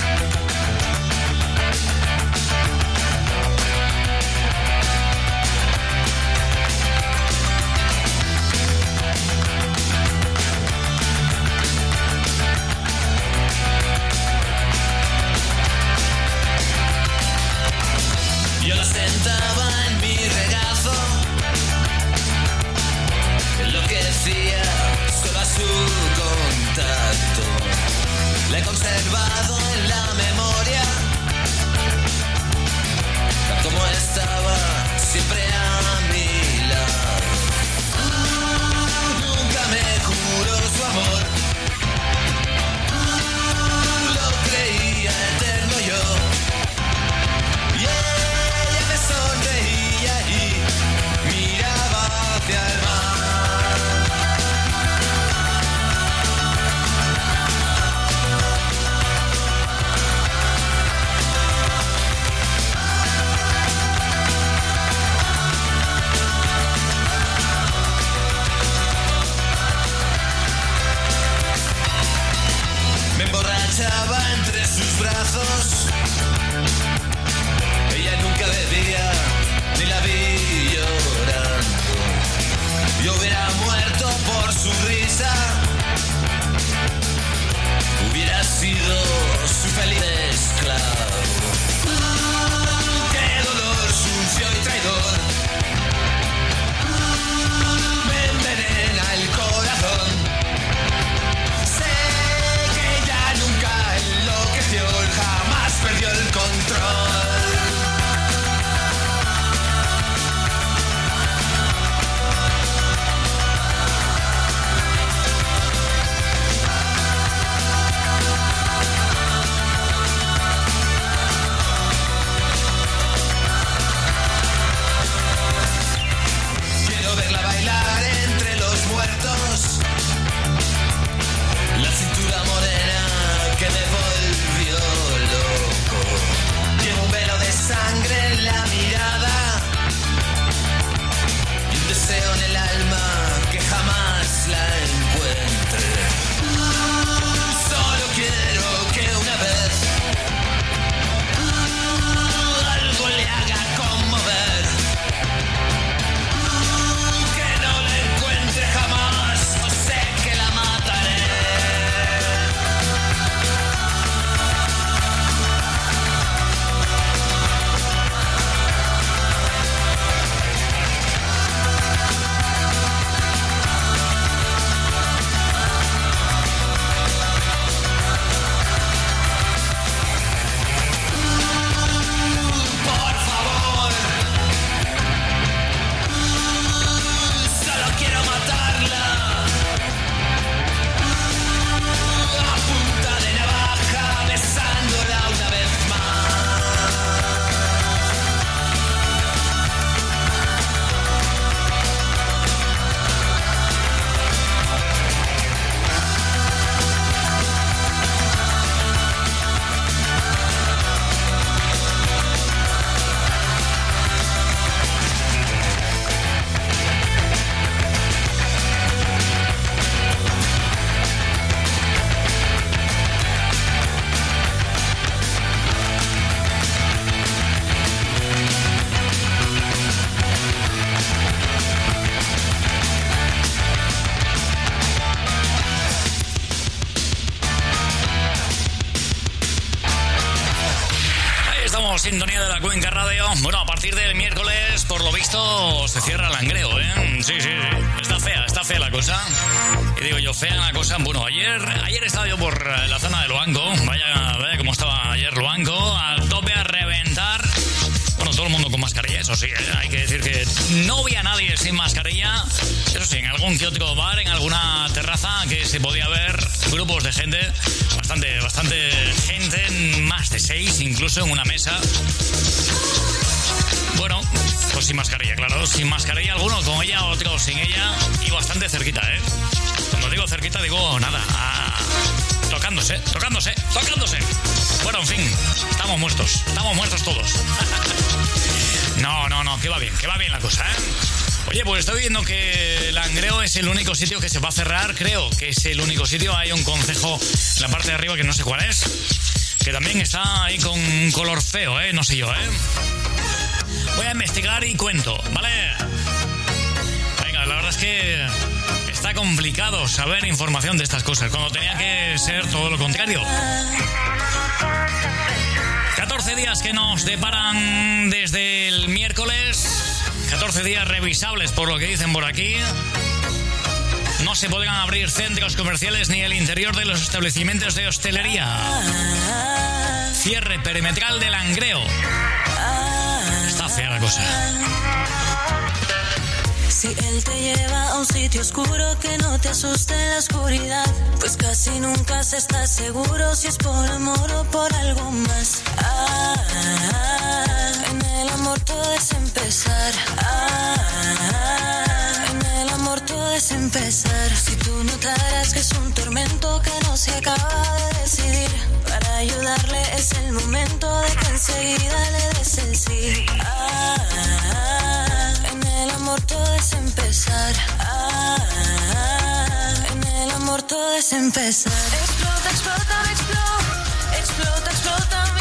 Estoy 291.91 292.03
viendo 292.03 292.23
que 292.23 292.89
Langreo 292.93 293.41
es 293.41 293.57
el 293.57 293.67
único 293.67 293.95
sitio 293.95 294.21
que 294.21 294.29
se 294.29 294.39
va 294.39 294.47
a 294.47 294.51
cerrar, 294.53 294.95
creo 294.95 295.29
que 295.31 295.49
es 295.49 295.65
el 295.65 295.81
único 295.81 296.05
sitio. 296.05 296.33
Hay 296.37 296.53
un 296.53 296.63
concejo 296.63 297.19
en 297.19 297.61
la 297.61 297.67
parte 297.67 297.89
de 297.89 297.95
arriba 297.95 298.15
que 298.15 298.23
no 298.23 298.31
sé 298.31 298.45
cuál 298.45 298.63
es, 298.63 299.57
que 299.61 299.73
también 299.73 299.99
está 299.99 300.45
ahí 300.45 300.57
con 300.57 300.79
un 300.79 301.11
color 301.11 301.41
feo, 301.41 301.81
¿eh? 301.81 301.91
No 301.91 302.05
sé 302.05 302.15
yo, 302.15 302.31
¿eh? 302.31 302.49
Voy 303.97 304.05
a 304.05 304.11
investigar 304.11 304.63
y 304.63 304.75
cuento, 304.75 305.21
¿vale? 305.33 305.49
Venga, 307.25 307.45
la 307.45 307.55
verdad 307.55 307.71
es 307.71 307.77
que 307.77 308.25
está 308.89 309.13
complicado 309.13 309.85
saber 309.89 310.25
información 310.25 310.77
de 310.77 310.85
estas 310.85 311.03
cosas, 311.03 311.29
cuando 311.29 311.49
tenía 311.49 311.77
que 311.77 312.17
ser 312.17 312.47
todo 312.47 312.69
lo 312.69 312.77
contrario. 312.77 313.21
14 315.97 316.35
días 316.35 316.61
que 316.61 316.71
nos 316.71 317.03
deparan 317.03 318.09
desde 318.09 318.69
el 318.69 318.87
miércoles. 318.87 319.90
14 320.31 320.63
días 320.63 320.87
revisables 320.87 321.51
por 321.51 321.67
lo 321.67 321.77
que 321.77 321.87
dicen 321.87 322.13
por 322.13 322.23
aquí. 322.23 322.55
No 324.23 324.33
se 324.33 324.49
podrán 324.49 324.75
abrir 324.75 325.11
centros 325.11 325.57
comerciales 325.57 326.07
ni 326.09 326.21
el 326.21 326.31
interior 326.33 326.73
de 326.75 326.85
los 326.85 327.01
establecimientos 327.01 327.75
de 327.75 327.87
hostelería. 327.87 328.47
Cierre 330.13 330.57
perimetral 330.59 331.19
del 331.19 331.31
Langreo. 331.31 331.81
Está 333.45 333.67
fea 333.67 333.89
la 333.89 333.99
cosa. 333.99 334.21
Si 336.69 336.87
él 336.87 337.23
te 337.25 337.39
lleva 337.41 337.89
a 337.89 337.99
un 337.99 338.05
sitio 338.05 338.39
oscuro 338.39 338.97
que 339.01 339.17
no 339.17 339.37
te 339.37 339.49
asuste 339.49 339.93
la 339.93 340.17
oscuridad, 340.17 340.85
pues 341.19 341.35
casi 341.35 341.71
nunca 341.81 342.23
se 342.23 342.37
está 342.37 342.65
seguro 342.67 343.35
si 343.35 343.49
es 343.49 343.57
por 343.57 343.85
amor 343.91 344.31
o 344.31 344.43
por 344.45 344.73
algo 344.73 345.11
más. 345.11 345.61
Ah, 345.77 347.30
todo 348.81 348.93
es 348.93 349.11
empezar. 349.11 349.93
Ah, 350.17 350.75
en 352.31 352.45
el 352.57 352.69
amor 352.69 352.99
todo 353.01 353.31
es 353.33 353.51
empezar. 353.51 354.29
Si 354.35 354.55
tú 354.55 354.83
notaras 354.83 355.53
que 355.53 355.59
es 355.59 355.71
un 355.73 355.93
tormento 355.93 356.61
que 356.61 356.71
no 356.87 356.97
se 356.97 357.11
acaba 357.15 357.77
de 357.77 357.99
decidir, 358.01 358.49
para 358.87 359.17
ayudarle 359.17 359.81
es 359.97 360.11
el 360.13 360.31
momento 360.33 360.87
de 361.01 361.11
que 361.15 361.27
enseguida 361.27 361.99
le 362.15 362.39
des 362.39 362.57
el 362.57 362.75
sí. 362.75 363.25
Ah, 363.39 363.97
en 365.51 365.63
el 365.63 365.89
amor 365.91 366.19
todo 366.21 366.53
es 366.55 366.73
empezar. 366.73 367.53
Ah, 367.79 368.37
en 369.91 370.03
el 370.03 370.31
amor 370.31 370.61
todo 370.63 370.95
es 370.95 371.13
empezar. 371.13 371.73
Explota, 372.03 372.49
explota, 372.49 372.95
explota. 373.11 374.17
Explota, 374.19 374.71
explota 374.71 375.40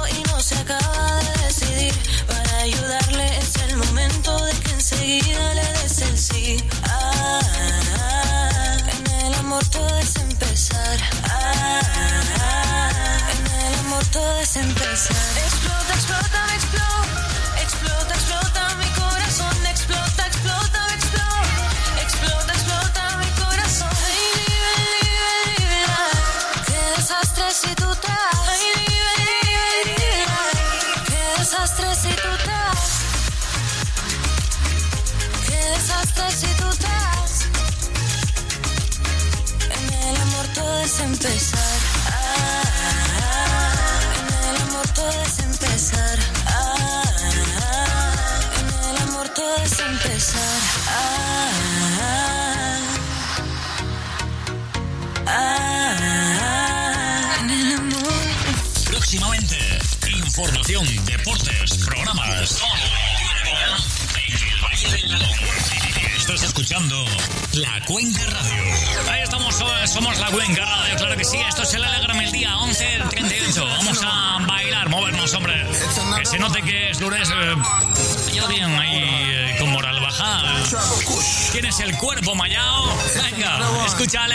Tienes 81.51 81.81
el 81.81 81.97
cuerpo 81.97 82.33
mallado. 82.33 82.95
Venga, 83.13 83.85
escucha 83.85 84.25
el 84.25 84.31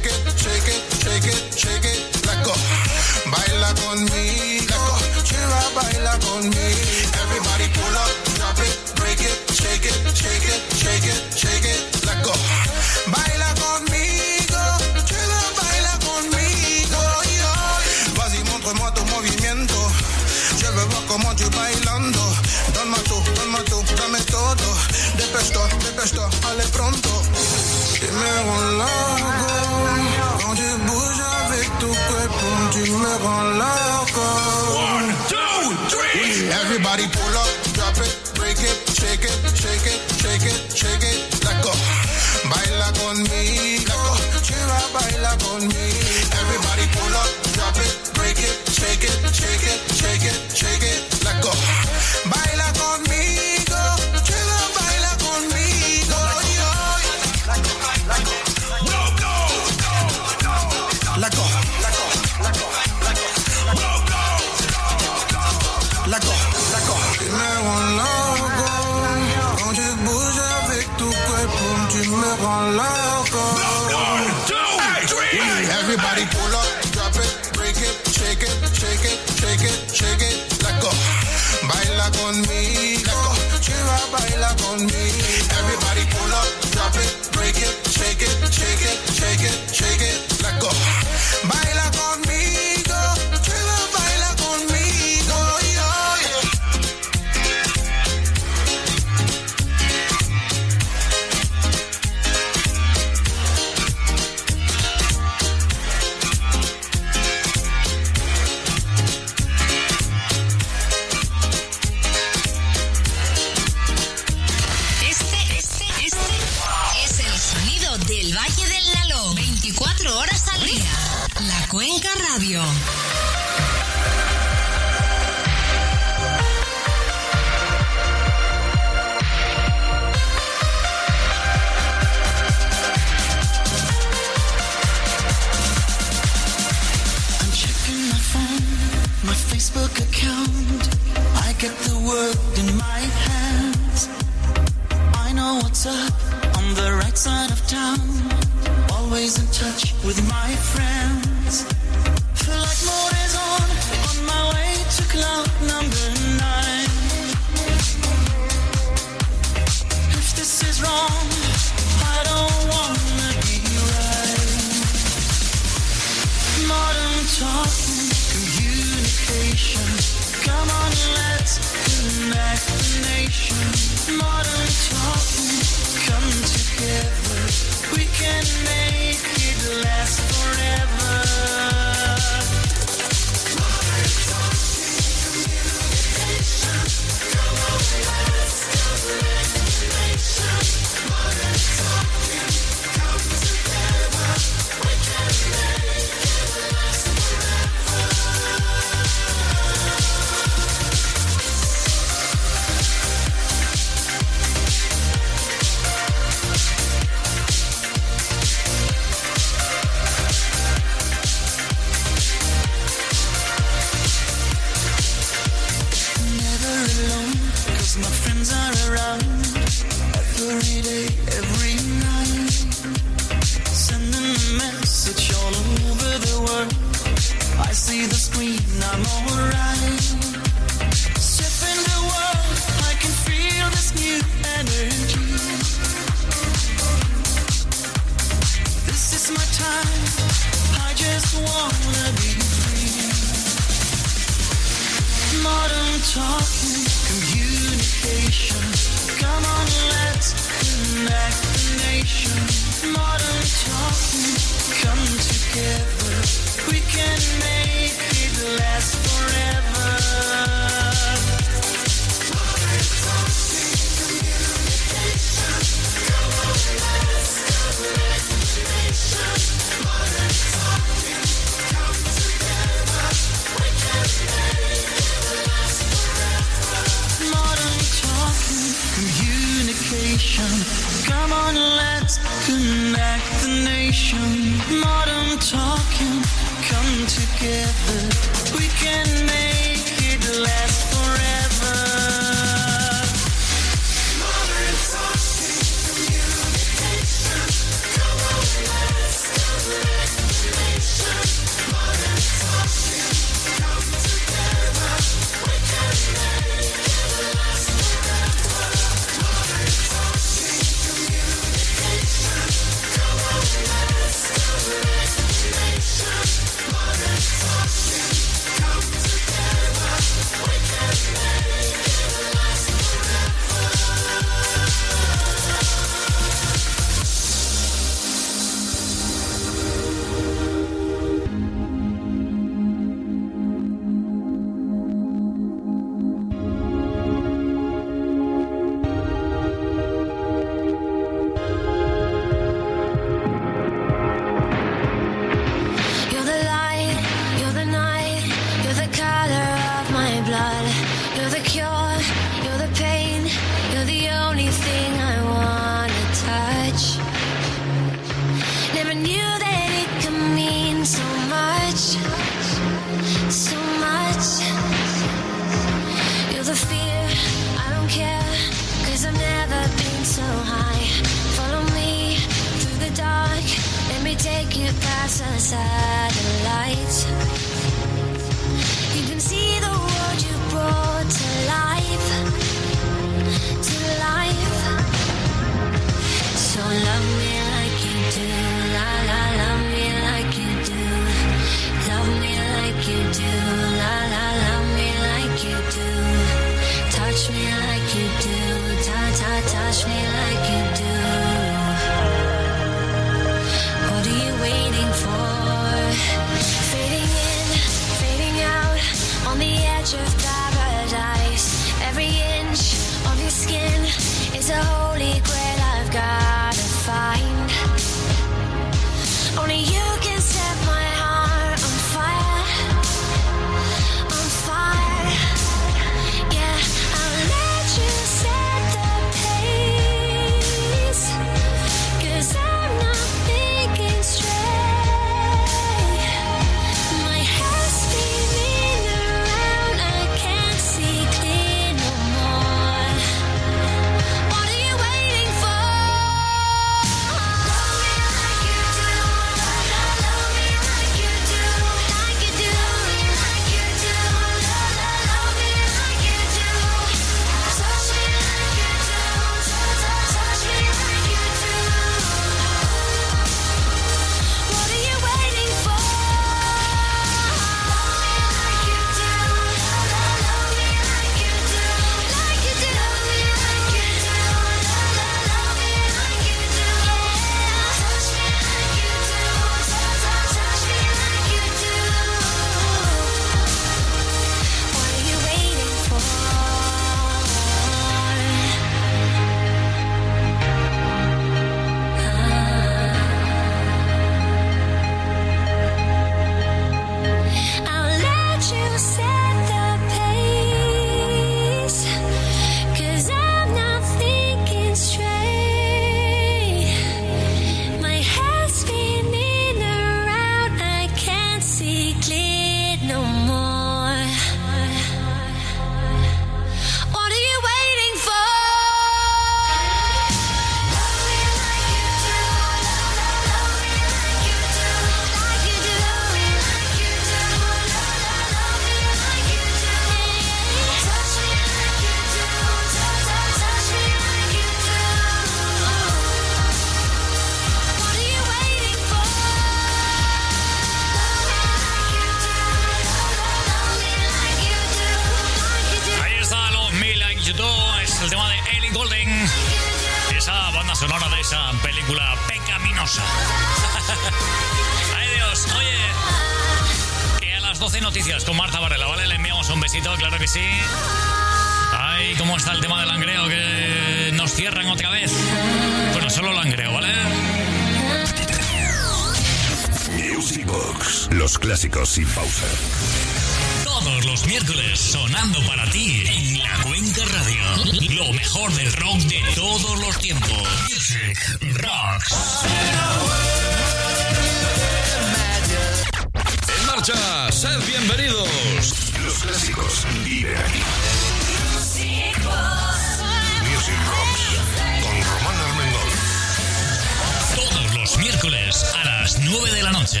9 599.24 599.52
de 599.52 599.62
la 599.62 599.72
noche. 599.72 600.00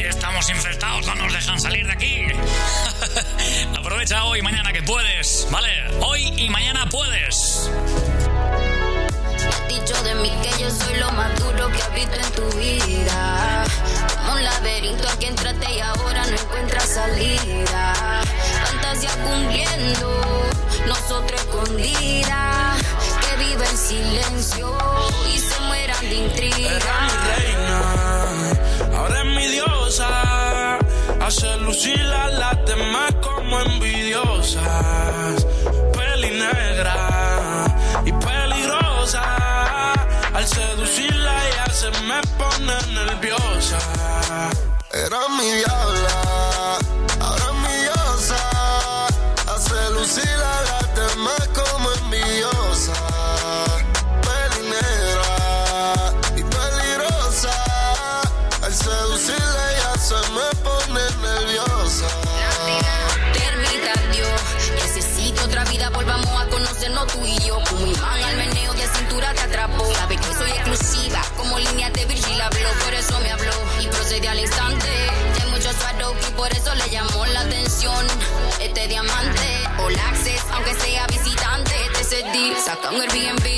Estamos 0.00 0.48
infectados, 0.48 1.06
no 1.06 1.14
nos 1.14 1.32
dejan 1.32 1.60
salir 1.60 1.86
de 1.86 1.92
aquí. 1.92 2.26
Aprovecha 3.78 4.24
hoy 4.24 4.38
y 4.38 4.42
mañana 4.42 4.72
que 4.72 4.82
puedes, 4.82 5.46
¿vale? 5.50 5.68
Hoy 6.00 6.32
y 6.36 6.48
mañana 6.48 6.86
puedes. 6.90 7.70
Has 9.48 9.68
dicho 9.68 10.02
de 10.04 10.14
mí 10.16 10.30
que 10.42 10.62
yo 10.62 10.70
soy 10.70 10.96
lo 10.98 11.10
más 11.12 11.38
duro 11.38 11.68
que 11.68 11.82
has 11.82 11.94
visto 11.94 12.14
en 12.14 12.32
tu 12.32 12.56
vida. 12.58 13.64
Como 14.16 14.32
un 14.32 14.44
laberinto 14.44 15.08
aquí 15.08 15.26
entraste 15.26 15.72
y 15.72 15.80
ahora 15.80 16.24
no 16.26 16.36
encuentras 16.36 16.88
salida. 16.88 18.22
Fantasía 18.64 19.10
cumpliendo, 19.24 20.50
nosotros 20.86 21.40
escondida, 21.40 22.74
que 23.20 23.44
vive 23.44 23.68
en 23.68 23.76
silencio. 23.76 24.78
Era 26.14 26.20
mi 26.20 27.16
reina, 27.26 27.78
ahora 28.98 29.20
es 29.20 29.24
mi 29.24 29.46
diosa. 29.46 30.78
Hace 31.22 31.56
lucir 31.56 32.02
a 32.02 32.28
las 32.28 32.66
demás 32.66 33.14
como 33.22 33.58
envidiosas. 33.60 35.46
Peli 35.94 36.32
negra 36.32 37.64
y 38.04 38.12
peligrosa. 38.12 39.94
Al 40.34 40.46
seducirla 40.46 41.34
ya 41.56 41.72
se 41.72 41.90
me 42.02 42.20
pone 42.36 42.74
nerviosa. 42.92 43.78
Era 44.92 45.28
mi 45.30 45.50
diabla 45.50 46.21
I'm 82.92 82.98
gonna 82.98 83.10
be 83.10 83.26
in 83.26 83.36
bed. 83.36 83.51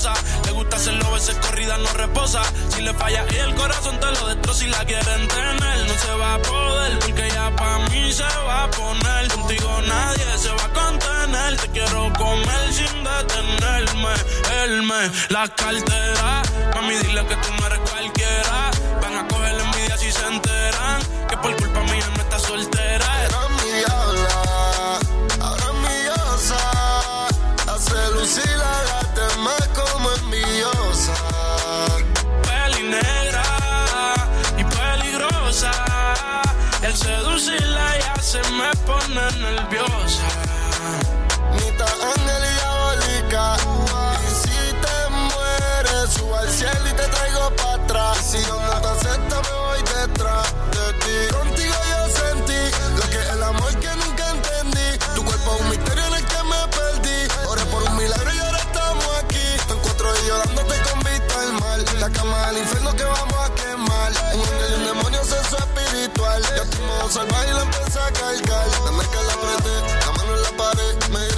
Le 0.00 0.52
gusta 0.52 0.76
hacerlo, 0.76 1.12
veces 1.12 1.36
corrida 1.36 1.76
no 1.76 1.92
reposa. 1.92 2.40
Si 2.70 2.80
le 2.80 2.94
falla 2.94 3.26
y 3.30 3.36
el 3.36 3.54
corazón 3.54 4.00
te 4.00 4.06
lo 4.06 4.28
destroza 4.28 4.60
si 4.60 4.66
la 4.68 4.82
quieren 4.86 5.28
tener. 5.28 5.86
No 5.86 5.94
se 5.94 6.14
va 6.14 6.34
a 6.34 6.38
poder, 6.38 6.98
porque 7.00 7.28
ya 7.28 7.54
pa' 7.54 7.78
mí 7.90 8.10
se 8.10 8.22
va 8.22 8.64
a 8.64 8.70
poner. 8.70 9.28
Contigo 9.28 9.82
nadie 9.86 10.38
se 10.38 10.48
va 10.48 10.64
a 10.64 10.72
contener. 10.72 11.56
Te 11.58 11.68
quiero 11.68 12.10
comer 12.16 12.72
sin 12.72 13.04
detenerme. 13.04 14.14
Él 14.62 14.82
me 14.84 15.10
la 15.28 15.46
cartera. 15.48 16.42
Mami, 16.74 16.94
dile 16.94 17.26
que 17.26 17.36
tú 17.36 17.48
no 17.52 17.84
cualquiera. 17.90 18.70
Van 19.02 19.16
a 19.16 19.28
coger 19.28 19.52
la 19.52 19.64
envidia 19.64 19.98
si 19.98 20.10
se 20.10 20.26
enteran. 20.26 21.02
Que 21.28 21.36
por 21.36 21.54
culpa 21.56 21.80
mía 21.82 22.08
no 22.16 22.22
está 22.22 22.38
soltera 22.38 23.19
Si 28.30 28.48
la 28.48 28.76
gata 28.88 29.26
es 29.26 29.36
más 29.38 29.68
como 29.74 30.08
envidiosa. 30.22 31.14
Peli 32.44 32.84
negra 32.84 33.42
y 34.56 34.62
peligrosa. 34.62 35.72
El 36.80 36.96
seducirla 36.96 37.98
ya 37.98 38.22
se 38.22 38.38
me 38.52 38.70
pone 38.86 39.20
nerviosa. 39.32 40.28
Mitad 41.54 41.96
ángel 42.14 42.44
y 42.44 42.54
diabólica. 42.54 43.56
Y 44.22 44.30
si 44.42 44.58
te 44.84 44.98
mueres, 45.10 46.12
subo 46.14 46.36
al 46.36 46.48
cielo 46.50 46.88
y 46.88 46.92
te 46.92 47.08
traigo 47.08 47.50
para 47.56 47.82
atrás. 47.82 48.18
Si 48.30 48.40
yo 48.46 48.60
no 48.60 48.80
te 48.80 48.88
acepto, 48.90 49.42
me 49.42 49.54
voy 49.58 49.82
detrás. 50.06 50.54
Vamos 66.98 67.16
al 67.16 67.26
baile, 67.26 67.60
empecé 67.60 67.98
a 67.98 68.12
cargar. 68.12 68.66
Dame 68.84 69.04
que 69.04 69.22
la 69.26 69.32
apreté, 69.34 69.74
la 70.04 70.12
mano 70.12 70.36
en 70.36 70.42
la 70.42 70.50
pared. 70.56 70.94
Me 71.10 71.29